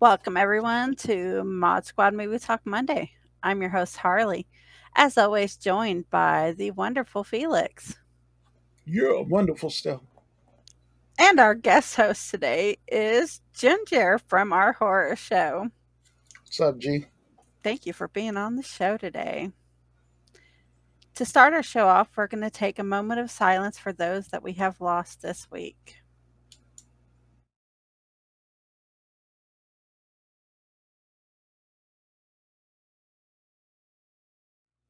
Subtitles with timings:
[0.00, 3.10] Welcome, everyone, to Mod Squad Movie Talk Monday.
[3.42, 4.46] I'm your host, Harley,
[4.94, 7.96] as always, joined by the wonderful Felix.
[8.84, 10.04] You're a wonderful still.
[11.18, 15.66] And our guest host today is Ginger from our horror show.
[16.44, 17.06] What's up, G?
[17.64, 19.50] Thank you for being on the show today.
[21.16, 24.28] To start our show off, we're going to take a moment of silence for those
[24.28, 25.96] that we have lost this week.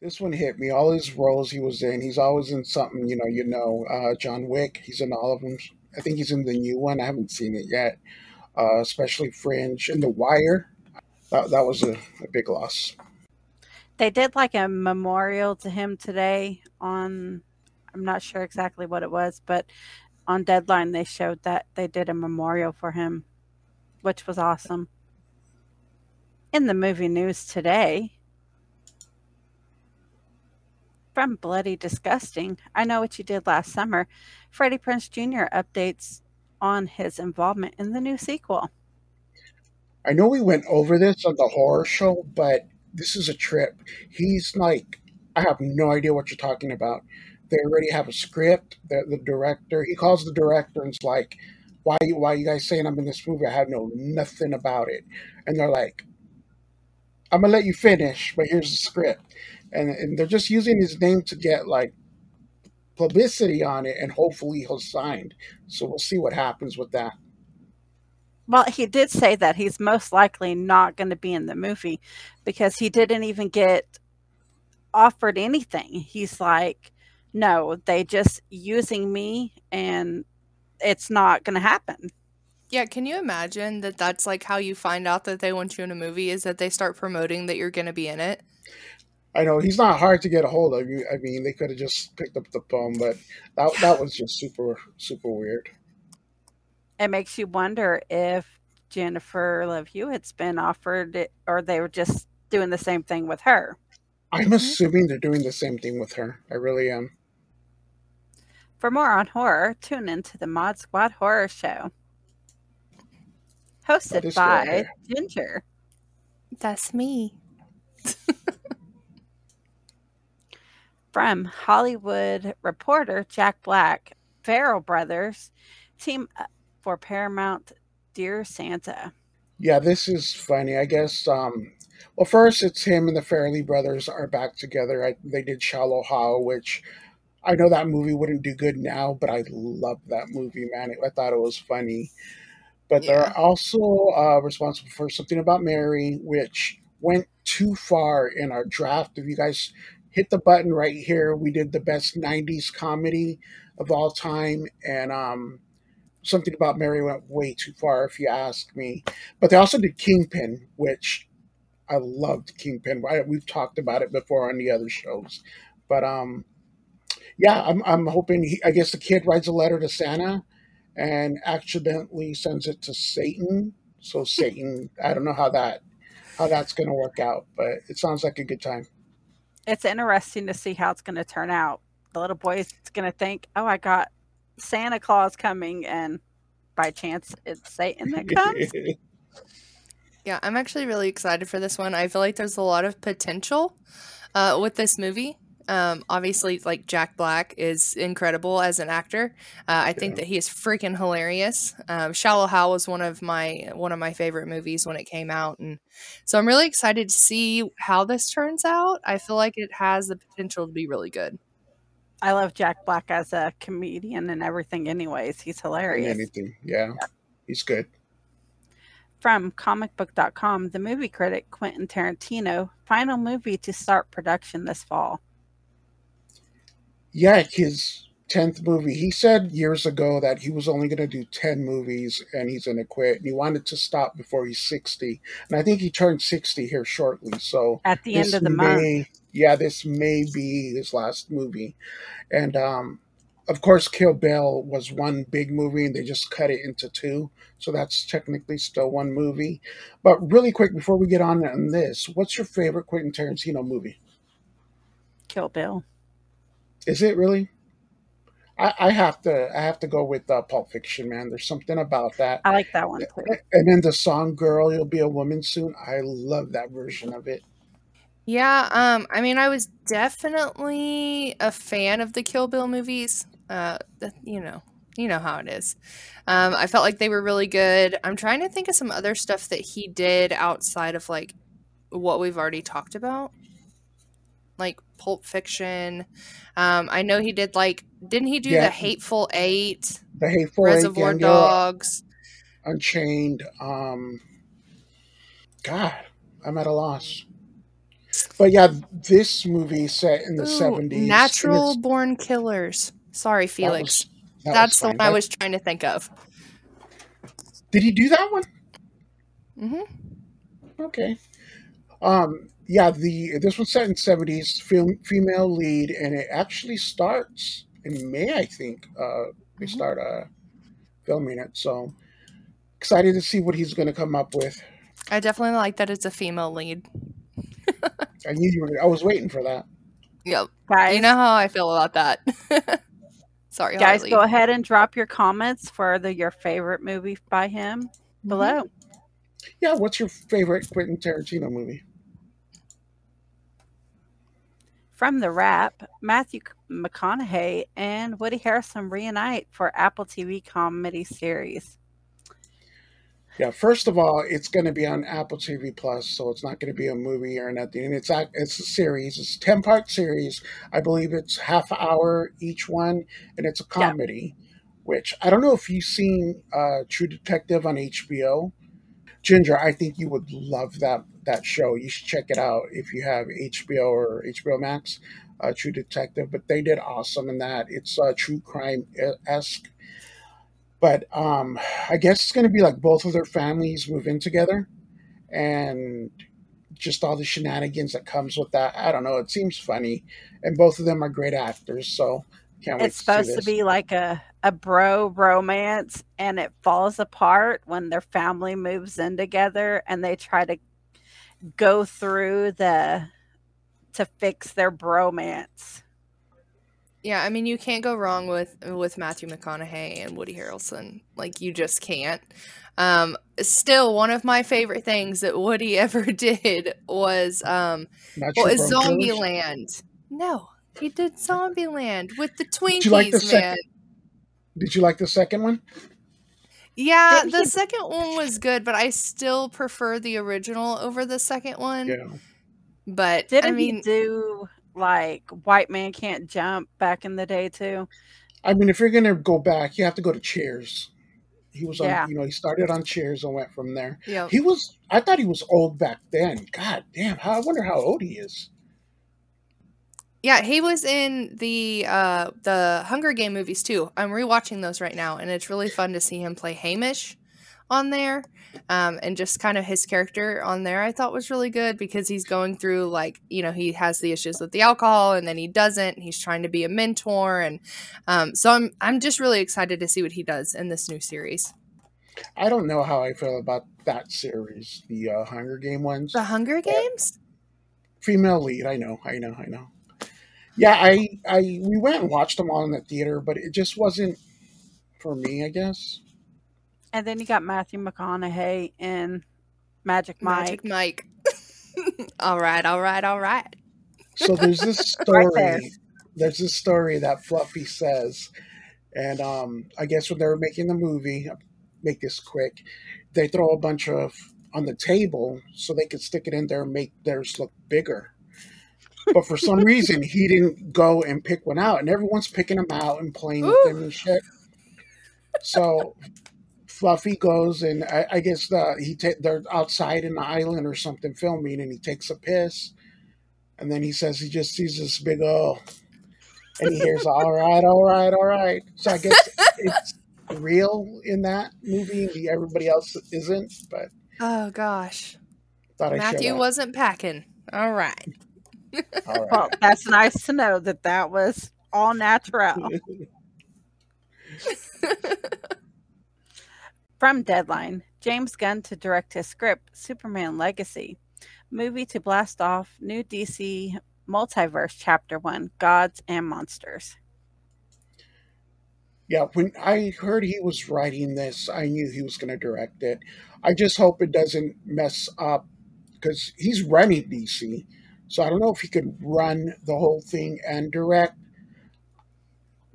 [0.01, 0.71] This one hit me.
[0.71, 4.15] All his roles he was in, he's always in something, you know, you know, uh,
[4.15, 5.59] John Wick, he's in all of them.
[5.97, 7.01] I think he's in the new one.
[7.01, 7.99] I haven't seen it yet.
[8.57, 10.71] Uh, especially Fringe and The Wire.
[11.31, 12.97] That, that was a, a big loss.
[13.97, 17.43] They did like a memorial to him today on,
[17.93, 19.67] I'm not sure exactly what it was, but
[20.29, 23.25] on Deadline they showed that they did a memorial for him,
[24.03, 24.89] which was awesome.
[26.53, 28.18] In the movie news today,
[31.19, 34.07] from Bloody Disgusting, I Know What You Did Last Summer,
[34.53, 35.53] Freddie Prinze Jr.
[35.53, 36.21] updates
[36.61, 38.71] on his involvement in the new sequel.
[40.07, 43.83] I know we went over this on the horror show, but this is a trip.
[44.09, 45.01] He's like,
[45.35, 47.03] I have no idea what you're talking about.
[47.51, 48.77] They already have a script.
[48.89, 51.35] The, the director, he calls the director and is like,
[51.83, 53.45] why, why are you guys saying I'm in this movie?
[53.45, 55.03] I have no nothing about it.
[55.49, 56.05] And they're like,
[57.33, 59.35] I'm to let you finish, but here's the script
[59.73, 61.93] and, and they're just using his name to get like
[62.97, 65.33] publicity on it and hopefully he'll sign
[65.69, 67.13] so we'll see what happens with that.
[68.47, 72.01] Well he did say that he's most likely not going to be in the movie
[72.45, 73.99] because he didn't even get
[74.93, 75.93] offered anything.
[75.93, 76.93] He's like
[77.33, 80.25] no they just using me and
[80.81, 82.11] it's not going to happen.
[82.71, 85.85] Yeah, can you imagine that that's like how you find out that they want you
[85.85, 88.43] in a movie is that they start promoting that you're going to be in it?
[89.35, 90.89] I know he's not hard to get a hold of.
[90.89, 93.17] You, I mean, they could have just picked up the phone, but
[93.57, 95.69] that that was just super super weird.
[96.99, 98.47] It makes you wonder if
[98.89, 103.43] Jennifer Love Hewitt's been offered it, or they were just doing the same thing with
[103.43, 103.77] her.
[104.33, 104.55] I'm mm-hmm.
[104.55, 106.41] assuming they're doing the same thing with her.
[106.51, 107.11] I really am.
[108.79, 111.91] For more on horror, tune into the Mod Squad Horror Show,
[113.89, 115.65] hosted by Ginger.
[116.59, 117.35] That's me.
[121.13, 125.51] from Hollywood reporter Jack Black, Farrell Brothers
[125.99, 126.29] team
[126.81, 127.73] for Paramount
[128.15, 129.13] Dear Santa.
[129.59, 130.77] Yeah, this is funny.
[130.77, 131.73] I guess, um,
[132.17, 135.05] well, first it's him and the Farrelly brothers are back together.
[135.05, 136.83] I, they did Shallow Hal, which
[137.45, 140.95] I know that movie wouldn't do good now, but I love that movie, man.
[141.05, 142.11] I thought it was funny.
[142.89, 143.13] But yeah.
[143.13, 143.79] they're also
[144.17, 149.19] uh, responsible for something about Mary, which went too far in our draft.
[149.19, 149.73] If you guys
[150.11, 151.35] hit the button right here.
[151.37, 153.39] We did the best 90s comedy
[153.79, 154.67] of all time.
[154.87, 155.61] And um,
[156.23, 159.05] something about Mary went way too far, if you ask me.
[159.41, 161.29] But they also did Kingpin, which
[161.89, 163.03] I loved Kingpin.
[163.27, 165.43] We've talked about it before on the other shows.
[165.89, 166.45] But um,
[167.39, 170.45] yeah, I'm, I'm hoping, he, I guess the kid writes a letter to Santa
[170.97, 173.75] and accidentally sends it to Satan.
[174.01, 175.83] So Satan, I don't know how that
[176.39, 178.87] how that's going to work out, but it sounds like a good time
[179.69, 181.81] it's interesting to see how it's going to turn out.
[182.15, 184.09] The little boy's going to think, "Oh, I got
[184.57, 186.21] Santa Claus coming," and
[186.75, 188.71] by chance, it's Satan that comes.
[190.25, 191.95] yeah, I'm actually really excited for this one.
[191.95, 193.77] I feel like there's a lot of potential
[194.35, 195.37] uh, with this movie.
[195.69, 199.35] Um, obviously, like Jack Black is incredible as an actor.
[199.69, 201.75] Uh, I think that he is freaking hilarious.
[201.89, 205.31] Um, Shallow Hal was one of my one of my favorite movies when it came
[205.31, 205.79] out, and
[206.25, 209.01] so I'm really excited to see how this turns out.
[209.05, 211.39] I feel like it has the potential to be really good.
[212.23, 214.89] I love Jack Black as a comedian and everything.
[214.89, 216.15] Anyways, he's hilarious.
[216.15, 217.07] Anything, yeah, yeah.
[217.47, 217.87] he's good.
[219.21, 225.21] From comicbook.com, the movie critic Quentin Tarantino final movie to start production this fall
[227.19, 228.95] yeah, his 10th movie.
[228.95, 232.67] He said years ago that he was only going to do 10 movies and he's
[232.67, 233.17] going to quit.
[233.17, 235.21] And he wanted to stop before he's 60.
[235.51, 237.39] And I think he turned 60 here shortly.
[237.41, 239.09] So at the end of the may, month.
[239.33, 241.75] Yeah, this may be his last movie.
[242.31, 243.01] And um,
[243.49, 247.31] of course, Kill Bill was one big movie and they just cut it into two.
[247.59, 249.61] So that's technically still one movie.
[250.05, 253.99] But really quick, before we get on on this, what's your favorite Quentin Tarantino movie?
[255.27, 255.83] Kill Bill.
[256.89, 257.51] Is it really?
[258.59, 261.29] I, I have to I have to go with uh, Pulp Fiction, man.
[261.29, 262.41] There's something about that.
[262.45, 263.25] I like that one too.
[263.53, 267.29] And then the song "Girl, You'll Be a Woman Soon." I love that version of
[267.29, 267.43] it.
[268.25, 273.27] Yeah, um, I mean, I was definitely a fan of the Kill Bill movies.
[273.51, 273.79] Uh,
[274.23, 274.63] you know,
[274.97, 275.77] you know how it is.
[276.27, 277.97] Um, I felt like they were really good.
[278.03, 281.35] I'm trying to think of some other stuff that he did outside of like
[281.91, 283.33] what we've already talked about,
[284.59, 286.07] like Pulp Fiction.
[286.57, 288.65] Um, I know he did like, didn't he do Yeah.
[288.65, 292.03] the Hateful Eight, The Hateful Eight, Reservoir Django Dogs?
[292.65, 293.43] Unchained.
[293.61, 294.21] Um,
[295.63, 295.95] God,
[296.45, 297.25] I'm at a loss.
[298.39, 301.09] But yeah, this movie set in the Ooh, seventies.
[301.09, 302.93] Natural Born Killers.
[303.13, 304.07] Sorry, Felix.
[304.45, 306.11] That's the one I was trying to think of.
[307.71, 308.43] Did he do that one?
[309.61, 311.17] Mm hmm Okay.
[312.01, 312.49] Um.
[312.69, 312.91] Yeah.
[312.91, 314.61] The this was set in seventies.
[314.61, 318.33] Film female lead, and it actually starts in May.
[318.35, 318.87] I think.
[319.01, 319.71] Uh, they Mhm.
[319.71, 320.27] start uh
[321.05, 321.51] filming it.
[321.55, 321.93] So
[322.77, 324.63] excited to see what he's going to come up with.
[325.11, 326.87] I definitely like that it's a female lead.
[328.29, 328.83] I knew you were.
[328.83, 329.65] I was waiting for that.
[330.25, 330.49] Yep.
[330.69, 332.21] Guys, You know how I feel about that.
[333.51, 334.11] Sorry, guys, Harley.
[334.11, 337.89] go ahead and drop your comments for the your favorite movie by him
[338.27, 338.65] below.
[339.61, 339.75] Yeah.
[339.75, 341.83] What's your favorite Quentin Tarantino movie?
[344.99, 351.79] From the Wrap, Matthew McConaughey and Woody Harrelson reunite for Apple TV comedy series.
[353.39, 356.59] Yeah, first of all, it's going to be on Apple TV Plus, so it's not
[356.59, 357.85] going to be a movie or nothing.
[357.85, 359.17] And it's it's a series.
[359.19, 360.43] It's a ten part series.
[360.73, 363.05] I believe it's half hour each one,
[363.37, 363.93] and it's a Yeah.
[363.93, 364.35] comedy.
[364.83, 368.51] Which I don't know if you've seen uh, True Detective on HBO.
[369.23, 371.75] Ginger, I think you would love that that show.
[371.75, 375.01] You should check it out if you have HBO or HBO Max.
[375.41, 377.67] Uh, True Detective, but they did awesome in that.
[377.69, 378.87] It's uh, true crime
[379.27, 379.69] esque
[380.81, 381.59] but um,
[381.91, 384.69] I guess it's going to be like both of their families move in together,
[385.31, 386.11] and
[386.75, 388.77] just all the shenanigans that comes with that.
[388.77, 389.17] I don't know.
[389.19, 390.05] It seems funny,
[390.43, 391.89] and both of them are great actors.
[391.89, 392.25] So
[392.65, 393.45] can't It's supposed to this.
[393.45, 399.17] be like a, a bro romance, and it falls apart when their family moves in
[399.17, 400.59] together and they try to
[401.57, 403.09] go through the
[403.95, 405.83] to fix their bromance.
[407.03, 411.03] Yeah, I mean, you can't go wrong with with Matthew McConaughey and Woody Harrelson.
[411.17, 412.21] Like, you just can't.
[412.77, 418.47] Um, still, one of my favorite things that Woody ever did was um, Not well,
[418.47, 419.83] sure is Zombieland.
[420.11, 420.49] No,
[420.81, 423.21] he did Zombieland with the Twinkies, you like the man.
[423.27, 423.59] second-
[424.57, 425.63] Did you like the second one?
[426.77, 431.19] Yeah, Didn't the second one was good, but I still prefer the original over the
[431.19, 431.89] second one.
[431.89, 432.07] Yeah.
[432.87, 437.49] But Didn't I mean, he do like White Man Can't Jump back in the day
[437.49, 437.89] too?
[438.45, 440.91] I mean, if you're gonna go back, you have to go to Cheers.
[441.51, 442.07] He was on, Yeah.
[442.09, 443.99] you know, he started on Cheers and went from there.
[444.07, 446.47] yeah, He was, I thought he was old back then.
[446.53, 448.51] God damn, how, I wonder how old he is.
[450.23, 453.91] Yeah, he was in the uh the Hunger Game movies too.
[453.97, 457.17] I'm rewatching those right now, and it's really fun to see him play Hamish
[457.71, 458.25] on there,
[458.69, 460.83] um, and just kind of his character on there.
[460.83, 464.11] I thought was really good because he's going through like you know he has the
[464.11, 465.99] issues with the alcohol, and then he doesn't.
[466.01, 467.61] He's trying to be a mentor, and
[468.09, 471.01] um, so I'm I'm just really excited to see what he does in this new
[471.01, 471.55] series.
[472.37, 476.13] I don't know how I feel about that series, the uh, Hunger Game ones.
[476.13, 477.21] The Hunger Games.
[478.01, 478.67] female lead.
[478.67, 479.69] I know, I know, I know.
[480.59, 483.77] Yeah, I, I, we went and watched them all in the theater, but it just
[483.79, 484.19] wasn't
[485.01, 485.45] for me.
[485.45, 486.01] I guess.
[486.93, 489.25] And then you got Matthew McConaughey in
[489.85, 490.65] Magic Mike.
[490.65, 491.05] Magic Mike.
[492.21, 493.55] all right, all right, all right.
[494.17, 495.27] So there's this story.
[495.27, 495.61] Right there.
[496.17, 498.31] There's this story that Fluffy says,
[498.95, 501.29] and um, I guess when they were making the movie,
[501.83, 502.63] make this quick,
[503.13, 504.15] they throw a bunch of
[504.53, 508.15] on the table so they could stick it in there and make theirs look bigger.
[509.15, 512.67] But for some reason, he didn't go and pick one out, and everyone's picking them
[512.71, 514.21] out and playing with them and shit.
[515.43, 515.95] So
[516.67, 520.75] Fluffy goes and I, I guess the, he ta- they're outside in the island or
[520.75, 522.73] something filming, and he takes a piss,
[523.59, 525.59] and then he says he just sees this big O,
[526.61, 529.29] and he hears "all right, all right, all right." So I guess
[529.59, 529.95] it's
[530.37, 532.29] real in that movie.
[532.31, 533.87] Everybody else isn't, but
[534.21, 535.17] Oh gosh.
[535.79, 537.25] thought Matthew wasn't packing.
[537.53, 538.07] All right.
[539.07, 539.31] All right.
[539.31, 542.69] Well, that's nice to know that that was all natural.
[546.99, 550.99] From Deadline, James Gunn to direct his script, Superman Legacy,
[551.51, 556.97] movie to blast off new DC multiverse chapter one, Gods and Monsters.
[559.09, 562.83] Yeah, when I heard he was writing this, I knew he was going to direct
[562.83, 562.99] it.
[563.43, 565.47] I just hope it doesn't mess up
[565.95, 567.65] because he's running DC.
[568.09, 571.17] So I don't know if he could run the whole thing and direct.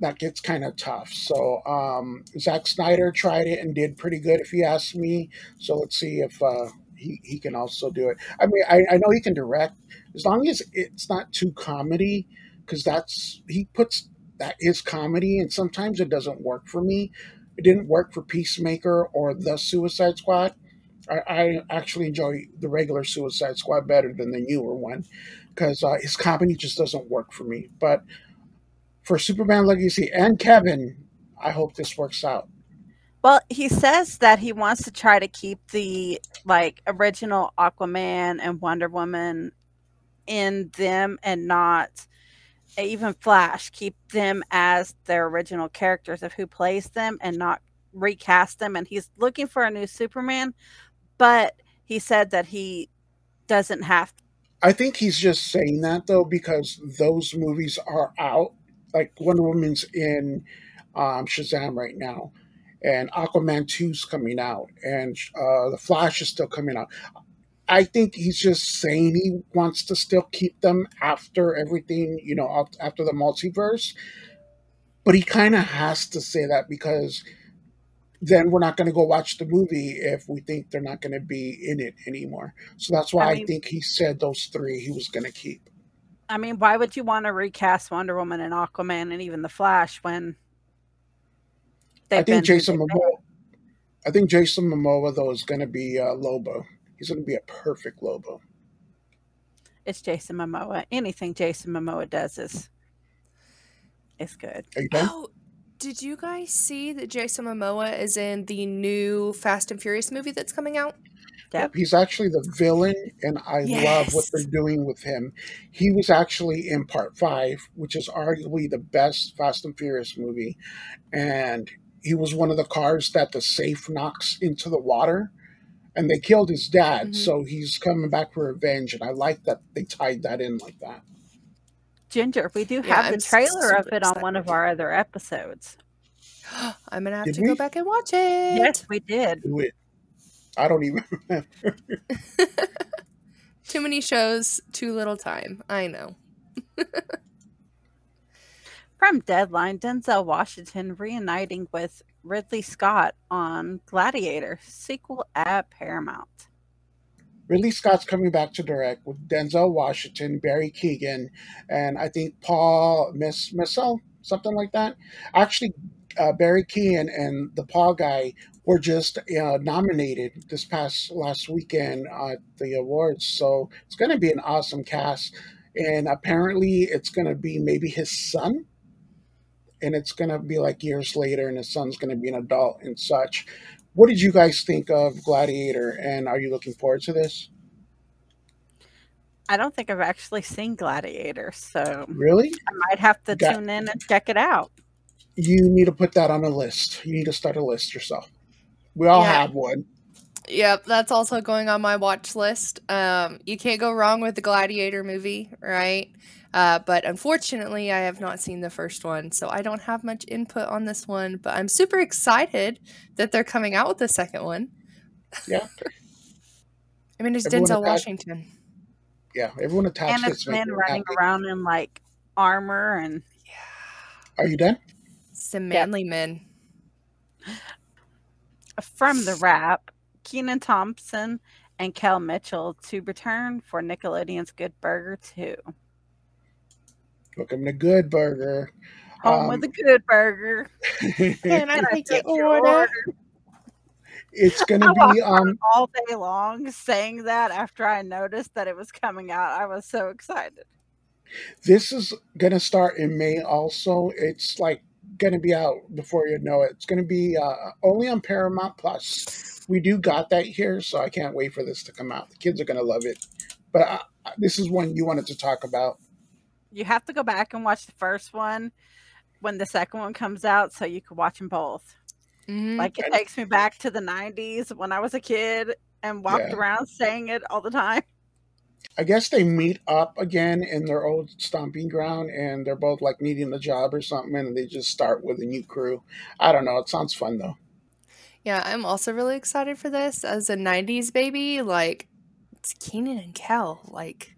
[0.00, 1.12] That gets kind of tough.
[1.12, 5.30] So um, Zack Snyder tried it and did pretty good, if you ask me.
[5.58, 8.18] So let's see if uh, he, he can also do it.
[8.40, 9.74] I mean, I, I know he can direct
[10.14, 12.26] as long as it's not too comedy,
[12.60, 17.12] because that's he puts that is comedy, and sometimes it doesn't work for me.
[17.56, 20.54] It didn't work for Peacemaker or the Suicide Squad.
[21.08, 25.04] I, I actually enjoy the regular Suicide Squad better than the newer one
[25.54, 27.68] because uh, his comedy just doesn't work for me.
[27.80, 28.04] But
[29.02, 30.96] for Superman Legacy and Kevin,
[31.42, 32.48] I hope this works out.
[33.22, 38.60] Well, he says that he wants to try to keep the like original Aquaman and
[38.60, 39.52] Wonder Woman
[40.26, 42.06] in them and not
[42.78, 48.58] even Flash, keep them as their original characters of who plays them and not recast
[48.58, 48.76] them.
[48.76, 50.54] And he's looking for a new Superman,
[51.18, 51.54] but
[51.84, 52.88] he said that he
[53.46, 54.14] doesn't have.
[54.16, 54.22] To.
[54.62, 58.52] I think he's just saying that though because those movies are out.
[58.94, 60.44] Like Wonder Woman's in
[60.94, 62.32] um, Shazam right now,
[62.82, 66.88] and Aquaman 2's coming out, and uh, The Flash is still coming out.
[67.68, 72.66] I think he's just saying he wants to still keep them after everything, you know,
[72.80, 73.94] after the multiverse.
[75.04, 77.24] But he kind of has to say that because
[78.26, 81.12] then we're not going to go watch the movie if we think they're not going
[81.12, 82.54] to be in it anymore.
[82.78, 85.32] So that's why I, mean, I think he said those three he was going to
[85.32, 85.68] keep.
[86.28, 89.48] I mean, why would you want to recast Wonder Woman and Aquaman and even the
[89.48, 90.36] Flash when
[92.08, 93.10] they I think Jason Momoa.
[94.06, 96.64] I think Jason Momoa though is going to be uh, Lobo.
[96.98, 98.40] He's going to be a perfect Lobo.
[99.84, 100.86] It's Jason Momoa.
[100.90, 102.70] Anything Jason Momoa does is
[104.18, 104.64] is good.
[104.76, 105.08] Are you done?
[105.10, 105.28] Oh,
[105.84, 110.30] did you guys see that Jason Momoa is in the new Fast and Furious movie
[110.30, 110.96] that's coming out?
[111.52, 111.74] Yep.
[111.74, 113.84] He's actually the villain, and I yes.
[113.84, 115.34] love what they're doing with him.
[115.70, 120.56] He was actually in part five, which is arguably the best Fast and Furious movie.
[121.12, 121.70] And
[122.02, 125.32] he was one of the cars that the safe knocks into the water
[125.94, 127.12] and they killed his dad, mm-hmm.
[127.12, 128.94] so he's coming back for revenge.
[128.94, 131.02] And I like that they tied that in like that.
[132.14, 135.76] Ginger, we do have yeah, the trailer of it on one of our other episodes.
[136.88, 137.48] I'm gonna have did to we?
[137.48, 138.56] go back and watch it.
[138.56, 139.42] Yes, we did.
[139.42, 139.72] Do it.
[140.56, 141.48] I don't even remember.
[143.66, 145.64] too many shows, too little time.
[145.68, 146.14] I know.
[148.96, 156.46] From Deadline, Denzel Washington reuniting with Ridley Scott on Gladiator sequel at Paramount.
[157.48, 161.28] Ridley Scott's coming back to direct with Denzel Washington, Barry Keoghan,
[161.68, 164.96] and I think Paul Miss Mescal, something like that.
[165.34, 165.74] Actually,
[166.18, 168.34] uh, Barry Keoghan and the Paul guy
[168.64, 174.18] were just uh, nominated this past last weekend at the awards, so it's going to
[174.18, 175.34] be an awesome cast.
[175.76, 178.66] And apparently, it's going to be maybe his son
[179.82, 182.34] and it's going to be like years later and his son's going to be an
[182.34, 183.46] adult and such
[183.94, 187.48] what did you guys think of gladiator and are you looking forward to this?
[189.48, 192.48] I don't think i've actually seen gladiator so really?
[192.48, 194.70] I might have to Got, tune in and check it out.
[195.36, 197.04] You need to put that on a list.
[197.04, 198.30] You need to start a list yourself.
[198.94, 199.42] We all yeah.
[199.42, 199.84] have one
[200.48, 202.80] Yep, that's also going on my watch list.
[202.90, 206.10] Um, you can't go wrong with the Gladiator movie, right?
[206.52, 210.24] Uh, but unfortunately, I have not seen the first one, so I don't have much
[210.28, 211.36] input on this one.
[211.36, 212.78] But I'm super excited
[213.16, 214.68] that they're coming out with the second one.
[215.48, 215.66] Yeah.
[217.20, 218.46] I mean, it's everyone Denzel Washington.
[219.34, 220.22] Yeah, everyone attached.
[220.24, 221.16] And it's men running happy.
[221.18, 222.00] around in like
[222.36, 223.22] armor and.
[223.46, 224.44] Yeah.
[224.44, 224.78] Are you done?
[225.32, 226.10] Some manly yep.
[226.10, 226.46] men.
[228.96, 229.90] From the Wrap,
[230.24, 231.40] Kenan Thompson
[231.78, 235.54] and Kel Mitchell to return for Nickelodeon's Good Burger 2.
[237.36, 238.72] Welcome to Good Burger.
[239.22, 240.70] Home um, with a Good Burger.
[241.16, 242.68] Can I take your order?
[242.68, 242.90] order?
[244.32, 248.76] It's going to be um, all day long saying that after I noticed that it
[248.76, 249.52] was coming out.
[249.52, 250.64] I was so excited.
[251.64, 254.10] This is going to start in May also.
[254.16, 254.82] It's like
[255.18, 256.72] going to be out before you know it.
[256.72, 259.64] It's going to be uh, only on Paramount Plus.
[259.68, 262.30] We do got that here, so I can't wait for this to come out.
[262.30, 263.26] The kids are going to love it.
[263.72, 263.98] But uh,
[264.38, 265.98] this is one you wanted to talk about
[266.74, 268.72] you have to go back and watch the first one
[269.40, 271.94] when the second one comes out so you can watch them both.
[272.48, 272.76] Mm-hmm.
[272.76, 276.50] Like it takes me back to the 90s when I was a kid and walked
[276.50, 276.56] yeah.
[276.56, 278.02] around saying it all the time.
[278.98, 283.20] I guess they meet up again in their old stomping ground, and they're both like
[283.20, 286.02] needing a job or something, and they just start with a new crew.
[286.40, 286.78] I don't know.
[286.78, 287.56] It sounds fun though.
[288.44, 291.62] Yeah, I'm also really excited for this as a '90s baby.
[291.62, 292.08] Like,
[292.52, 293.80] it's Kenan and Kel.
[293.88, 294.36] Like,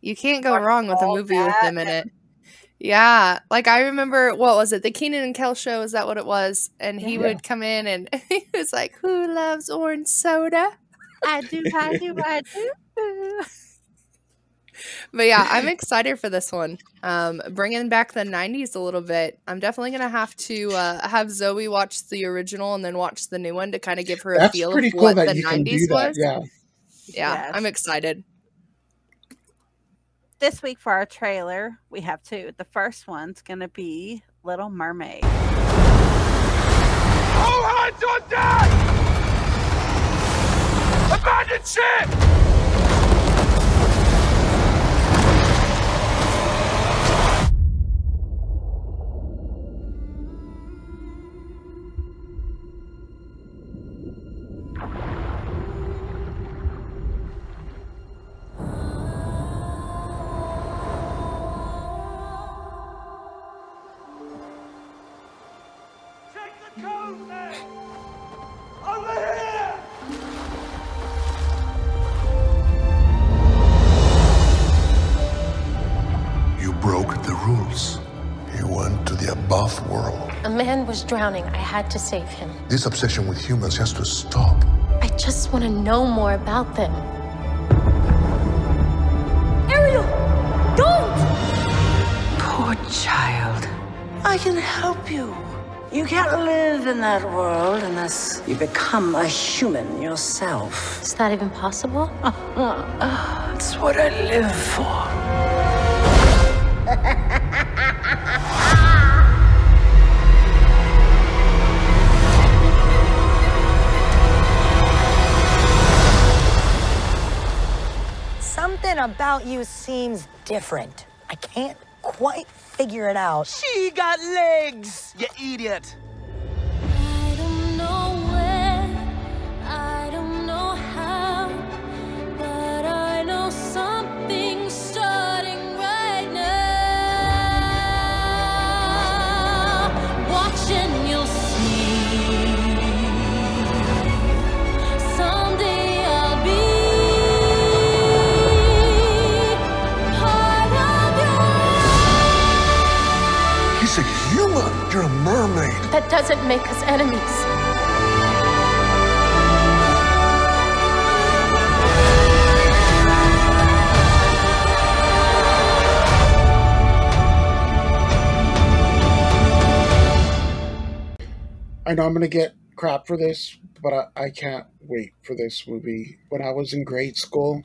[0.00, 2.08] you can't go wrong with a movie with them in it.
[2.78, 4.82] Yeah, like I remember, what was it?
[4.82, 5.82] The Kenan and Kel show.
[5.82, 6.70] Is that what it was?
[6.80, 7.28] And he Yeah.
[7.28, 10.70] would come in and he was like, "Who loves orange soda?"
[11.24, 12.42] I do, I do, I
[12.96, 13.42] do.
[15.12, 16.78] But yeah, I'm excited for this one.
[17.02, 19.38] Um, bringing back the '90s a little bit.
[19.48, 23.38] I'm definitely gonna have to uh, have Zoe watch the original and then watch the
[23.38, 25.28] new one to kind of give her a That's feel pretty of cool what that
[25.28, 25.94] the you can do '90s that.
[26.08, 26.18] was.
[26.18, 26.38] Yeah.
[27.12, 27.50] Yeah, Yes.
[27.54, 28.22] I'm excited.
[30.38, 32.52] This week for our trailer, we have two.
[32.56, 35.22] The first one's going to be Little Mermaid.
[35.24, 35.30] All
[37.62, 38.70] hands on deck!
[41.20, 42.39] Abandon ship!
[79.70, 80.30] To the above world.
[80.44, 81.44] A man was drowning.
[81.44, 82.50] I had to save him.
[82.68, 84.64] This obsession with humans has to stop.
[85.02, 86.92] I just want to know more about them.
[89.70, 90.04] Ariel!
[90.76, 91.10] Don't!
[92.38, 93.68] Poor child.
[94.24, 95.36] I can help you.
[95.92, 101.02] You can't live in that world unless you become a human yourself.
[101.02, 102.08] Is that even possible?
[103.54, 105.59] it's what I live for.
[119.00, 121.06] About you seems different.
[121.28, 123.46] I can't quite figure it out.
[123.46, 125.96] She got legs, you idiot!
[154.92, 155.70] You're a mermaid.
[155.92, 157.20] That doesn't make us enemies.
[171.86, 175.68] I know I'm gonna get crap for this, but I, I can't wait for this
[175.68, 176.18] movie.
[176.30, 177.62] When I was in grade school,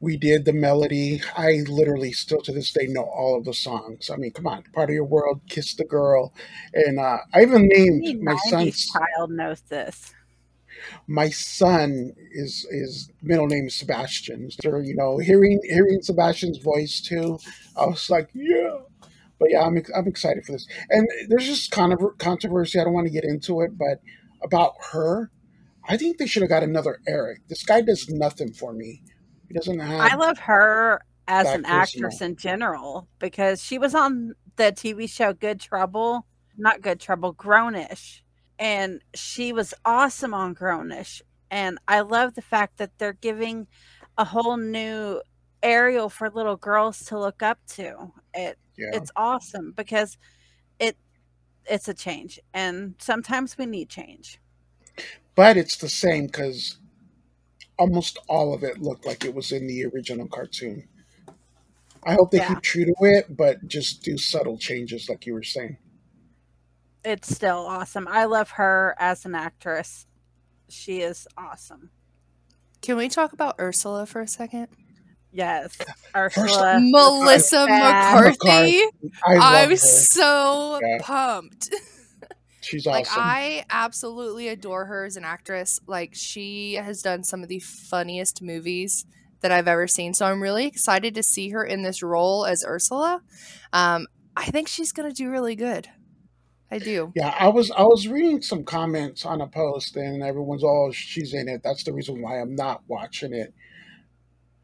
[0.00, 1.22] we did the melody.
[1.36, 4.10] I literally still to this day know all of the songs.
[4.10, 6.32] I mean, come on, part of your world, kiss the girl,
[6.72, 10.14] and uh, I even named my 90s son's child knows this.
[11.06, 14.50] my son is his middle name is Sebastian.
[14.50, 17.38] So you know, hearing hearing Sebastian's voice too,
[17.76, 18.78] I was like, yeah.
[19.38, 20.66] But yeah, I'm I'm excited for this.
[20.90, 22.78] And there's just kind of controversy.
[22.80, 24.00] I don't want to get into it, but
[24.42, 25.30] about her,
[25.88, 27.48] I think they should have got another Eric.
[27.48, 29.02] This guy does nothing for me.
[29.48, 30.00] He doesn't have.
[30.00, 35.32] I love her as an actress in general because she was on the TV show
[35.32, 38.22] Good Trouble, not Good Trouble, Grownish,
[38.58, 41.22] and she was awesome on Grownish.
[41.50, 43.68] And I love the fact that they're giving
[44.18, 45.22] a whole new
[45.62, 48.12] Ariel for little girls to look up to.
[48.34, 48.90] It yeah.
[48.92, 50.18] it's awesome because
[50.78, 50.96] it
[51.66, 54.40] it's a change, and sometimes we need change.
[55.34, 56.78] but it's the same because
[57.78, 60.88] almost all of it looked like it was in the original cartoon.
[62.04, 62.48] I hope they Yeah.
[62.48, 65.78] keep true to it, but just do subtle changes, like you were saying.
[67.04, 68.06] It's still awesome.
[68.08, 70.06] I love her as an actress.
[70.68, 71.90] She is awesome.
[72.82, 74.68] Can we talk about Ursula for a second?
[75.32, 76.78] Yes, First- Ursula.
[76.80, 78.24] Melissa bad.
[78.24, 78.80] McCarthy.
[79.26, 80.98] I love I'm so Yeah.
[81.00, 81.70] pumped.
[82.60, 83.06] She's Like.
[83.10, 85.78] I absolutely adore her as an actress.
[85.86, 89.04] Like she has done some of the funniest movies
[89.40, 90.14] that I've ever seen.
[90.14, 93.22] So I'm really excited to see her in this role as Ursula.
[93.72, 95.88] Um, I think she's gonna do really good.
[96.70, 97.12] I do.
[97.16, 101.32] Yeah, I was I was reading some comments on a post, and everyone's all she's
[101.32, 101.62] in it.
[101.64, 103.54] That's the reason why I'm not watching it.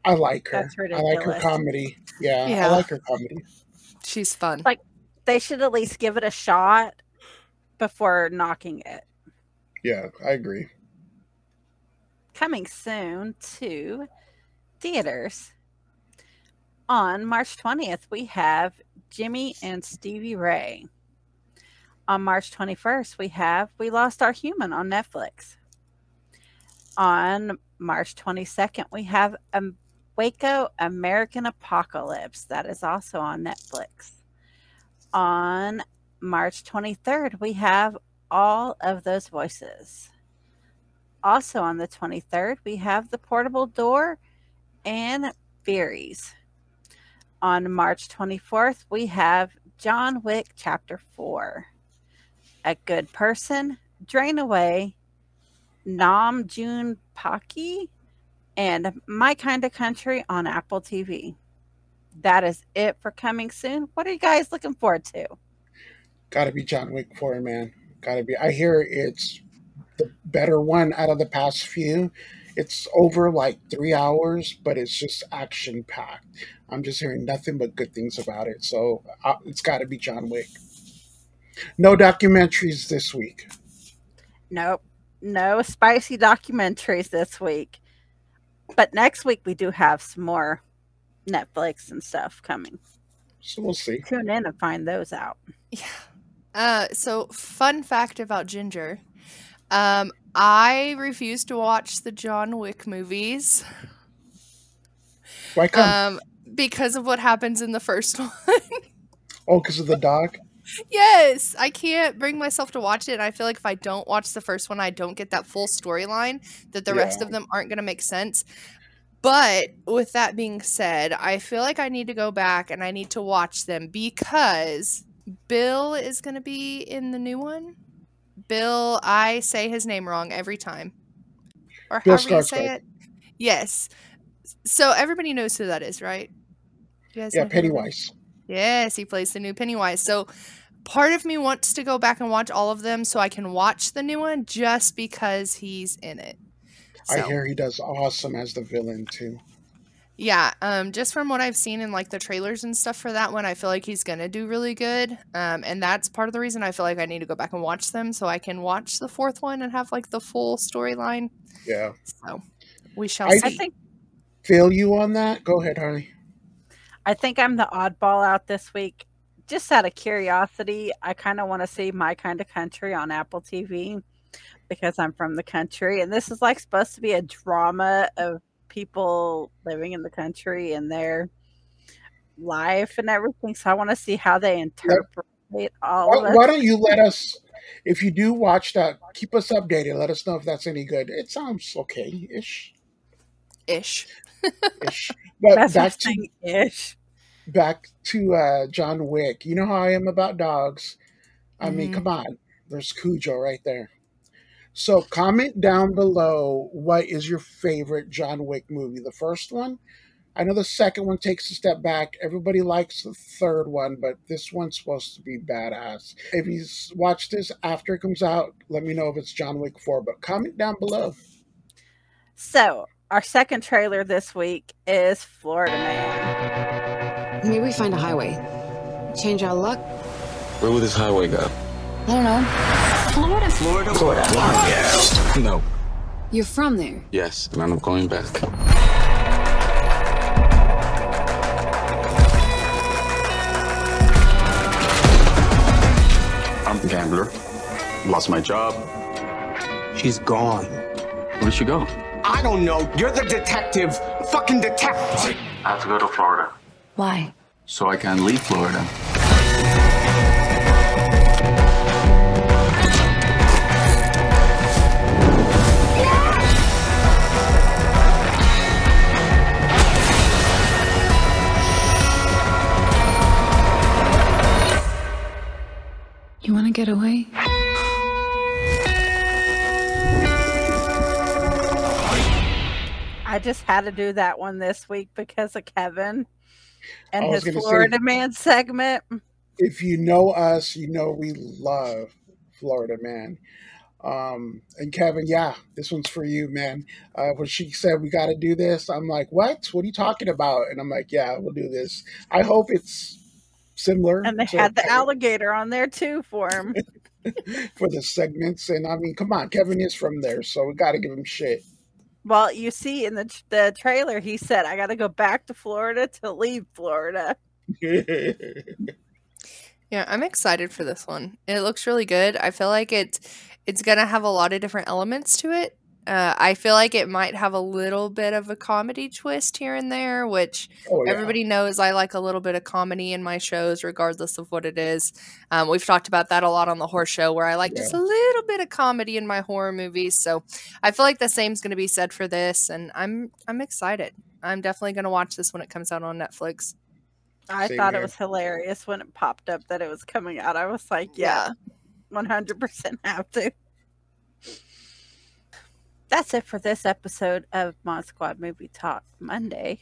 [0.03, 0.61] I like her.
[0.61, 1.97] That's I like her comedy.
[2.21, 2.67] Yeah, Yeah.
[2.67, 3.37] I like her comedy.
[4.03, 4.61] She's fun.
[4.63, 4.81] Like-
[5.25, 6.93] They should at least give it a shot
[7.77, 9.03] before knocking it.
[9.83, 10.67] Yeah, I agree.
[12.33, 14.07] Coming soon to
[14.79, 15.51] theaters.
[16.89, 18.73] On March 20th, we have
[19.09, 20.85] Jimmy and Stevie Ray.
[22.07, 25.55] On March 21st, we have We Lost Our Human on Netflix.
[26.97, 29.35] On March 22nd, we have
[30.15, 32.45] Waco American Apocalypse.
[32.45, 34.11] That is also on Netflix.
[35.13, 35.81] On
[36.25, 37.97] March 23rd, we have
[38.31, 40.09] All of Those Voices.
[41.23, 44.17] Also on the 23rd, we have The Portable Door
[44.83, 45.31] and
[45.63, 46.33] Theories.
[47.41, 51.65] On March 24th, we have John Wick Chapter 4.
[52.65, 54.95] A Good Person, Drain Away,
[55.85, 57.87] Nam June Paik,
[58.57, 61.35] and My Kind of Country on Apple TV.
[62.21, 63.89] That is it for coming soon.
[63.93, 65.27] What are you guys looking forward to?
[66.29, 67.73] Gotta be John Wick 4, man.
[68.01, 68.35] Gotta be.
[68.37, 69.41] I hear it's
[69.97, 72.11] the better one out of the past few.
[72.57, 76.25] It's over like three hours, but it's just action packed.
[76.69, 78.63] I'm just hearing nothing but good things about it.
[78.63, 80.47] So uh, it's gotta be John Wick.
[81.77, 83.47] No documentaries this week.
[84.49, 84.81] Nope.
[85.21, 87.79] No spicy documentaries this week.
[88.75, 90.61] But next week we do have some more
[91.27, 92.79] Netflix and stuff coming.
[93.41, 94.01] So we'll see.
[94.01, 95.37] Tune in and find those out.
[95.71, 95.85] Yeah.
[96.55, 99.01] Uh, so fun fact about Ginger.
[99.69, 103.65] Um, I refuse to watch the John Wick movies.
[105.53, 106.15] Why come?
[106.15, 106.19] Um,
[106.55, 108.31] because of what happens in the first one.
[109.47, 110.37] oh, because of the dog?
[110.89, 113.13] yes, I can't bring myself to watch it.
[113.13, 115.45] And I feel like if I don't watch the first one, I don't get that
[115.45, 116.41] full storyline.
[116.71, 118.43] That the rest of them aren't going to make sense.
[119.21, 122.91] But with that being said, I feel like I need to go back and I
[122.91, 125.03] need to watch them because
[125.47, 127.75] Bill is going to be in the new one.
[128.47, 130.93] Bill, I say his name wrong every time.
[131.89, 132.83] Or Bill however you say it.
[133.37, 133.89] Yes.
[134.65, 136.29] So everybody knows who that is, right?
[137.15, 137.45] Yeah?
[137.45, 138.11] Pennywise.
[138.47, 140.01] Yes, he plays the new Pennywise.
[140.01, 140.27] So
[140.83, 143.51] part of me wants to go back and watch all of them so I can
[143.51, 146.37] watch the new one just because he's in it.
[147.09, 149.39] I hear he does awesome as the villain too.
[150.17, 153.33] Yeah, um, just from what I've seen in like the trailers and stuff for that
[153.33, 155.11] one, I feel like he's gonna do really good.
[155.33, 157.53] Um, and that's part of the reason I feel like I need to go back
[157.53, 160.57] and watch them so I can watch the fourth one and have like the full
[160.57, 161.29] storyline.
[161.65, 161.91] Yeah.
[162.23, 162.41] So
[162.95, 163.41] we shall I- see.
[163.43, 163.73] I think
[164.43, 165.43] Feel you on that?
[165.43, 166.07] Go ahead, Harley.
[167.03, 169.07] I think I'm the oddball out this week.
[169.47, 173.09] Just out of curiosity, I kind of want to see my kind of country on
[173.09, 174.03] Apple TV
[174.69, 178.39] because I'm from the country, and this is like supposed to be a drama of
[178.75, 181.29] people living in the country and their
[182.37, 183.55] life and everything.
[183.55, 185.25] So I want to see how they interpret
[185.81, 186.35] all Why, of it.
[186.35, 187.37] why don't you let us,
[187.85, 189.95] if you do watch that, keep us updated.
[189.95, 191.09] Let us know if that's any good.
[191.09, 192.73] It sounds okay ish.
[193.67, 194.07] Ish.
[194.81, 195.17] ish.
[195.41, 196.97] But That's back to ish.
[197.47, 199.45] back to uh, John Wick.
[199.45, 200.97] You know how I am about dogs.
[201.59, 201.93] I mean, Mhm.
[201.93, 202.37] come on.
[202.69, 203.91] There's Cujo right there.
[204.77, 208.99] So comment down below what is your favorite John Wick movie.
[208.99, 209.79] The first one.
[210.35, 212.15] I know the second one takes a step back.
[212.21, 216.13] Everybody likes the third one, but this one's supposed to be badass.
[216.33, 216.61] If you
[216.93, 220.01] watch this after it comes out, let me know if it's John Wick 4.
[220.01, 221.13] But comment down below.
[222.35, 227.47] So our second trailer this week is Florida Man.
[227.47, 228.33] Maybe we find a highway.
[229.15, 229.79] Change our luck.
[230.59, 231.49] Where will this highway go?
[232.07, 232.84] I don't know.
[233.15, 233.49] Florida.
[233.49, 233.93] Florida.
[233.93, 234.25] Florida.
[234.67, 235.37] Yes.
[235.37, 235.61] No.
[236.31, 237.01] You're from there.
[237.11, 238.25] Yes, and I'm going back.
[246.67, 247.31] I'm a gambler.
[248.05, 248.73] Lost my job.
[249.95, 250.65] She's gone.
[250.65, 251.87] Where did she go?
[252.25, 252.81] I don't know.
[252.97, 253.97] You're the detective.
[254.29, 255.37] Fucking detective.
[255.63, 256.51] I have to go to Florida.
[256.97, 257.33] Why?
[257.65, 258.85] So I can leave Florida.
[276.75, 277.25] Get away?
[283.27, 286.27] I just had to do that one this week because of Kevin
[287.13, 289.03] and I his gonna say- Florida Man segment.
[289.57, 292.13] If you know us, you know we love
[292.59, 293.37] Florida Man.
[294.03, 296.85] Um, and Kevin, yeah, this one's for you, man.
[297.15, 299.67] Uh, when she said we got to do this, I'm like, what?
[299.71, 300.65] What are you talking about?
[300.69, 302.03] And I'm like, yeah, we'll do this.
[302.29, 303.17] I hope it's
[303.75, 304.21] similar.
[304.25, 306.75] And they to had the Kevin alligator on there too for him.
[307.75, 308.69] for the segments.
[308.69, 311.23] And I mean, come on, Kevin is from there, so we got to give him
[311.23, 311.63] shit.
[312.23, 315.53] well, you see in the the trailer, he said, "I got to go back to
[315.53, 317.35] Florida to leave Florida."
[319.91, 321.37] Yeah, I'm excited for this one.
[321.47, 322.35] It looks really good.
[322.37, 323.19] I feel like it's
[323.65, 325.77] it's gonna have a lot of different elements to it.
[326.07, 329.73] Uh, I feel like it might have a little bit of a comedy twist here
[329.73, 331.11] and there, which Oh, yeah.
[331.11, 334.65] everybody knows I like a little bit of comedy in my shows, regardless of what
[334.65, 335.13] it is.
[335.49, 337.93] Um, we've talked about that a lot on the horror show, where I like just
[337.93, 340.19] a little bit of comedy in my horror movies.
[340.19, 340.43] So
[340.83, 344.13] I feel like the same's going to be said for this, and I'm I'm excited.
[344.43, 346.75] I'm definitely going to watch this when it comes out on Netflix.
[347.49, 348.01] I Same thought here.
[348.01, 350.55] it was hilarious when it popped up that it was coming out.
[350.55, 351.53] I was like, "Yeah,
[352.09, 353.51] one hundred percent have to."
[356.15, 359.81] That's it for this episode of Mod Squad Movie Talk Monday.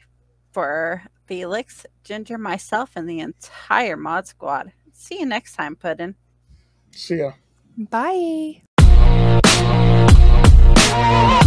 [0.52, 4.74] For Felix, Ginger, myself, and the entire Mod Squad.
[4.92, 6.16] See you next time, Puddin'.
[6.90, 7.34] See ya.
[7.78, 8.64] Bye.
[10.96, 11.43] Oh,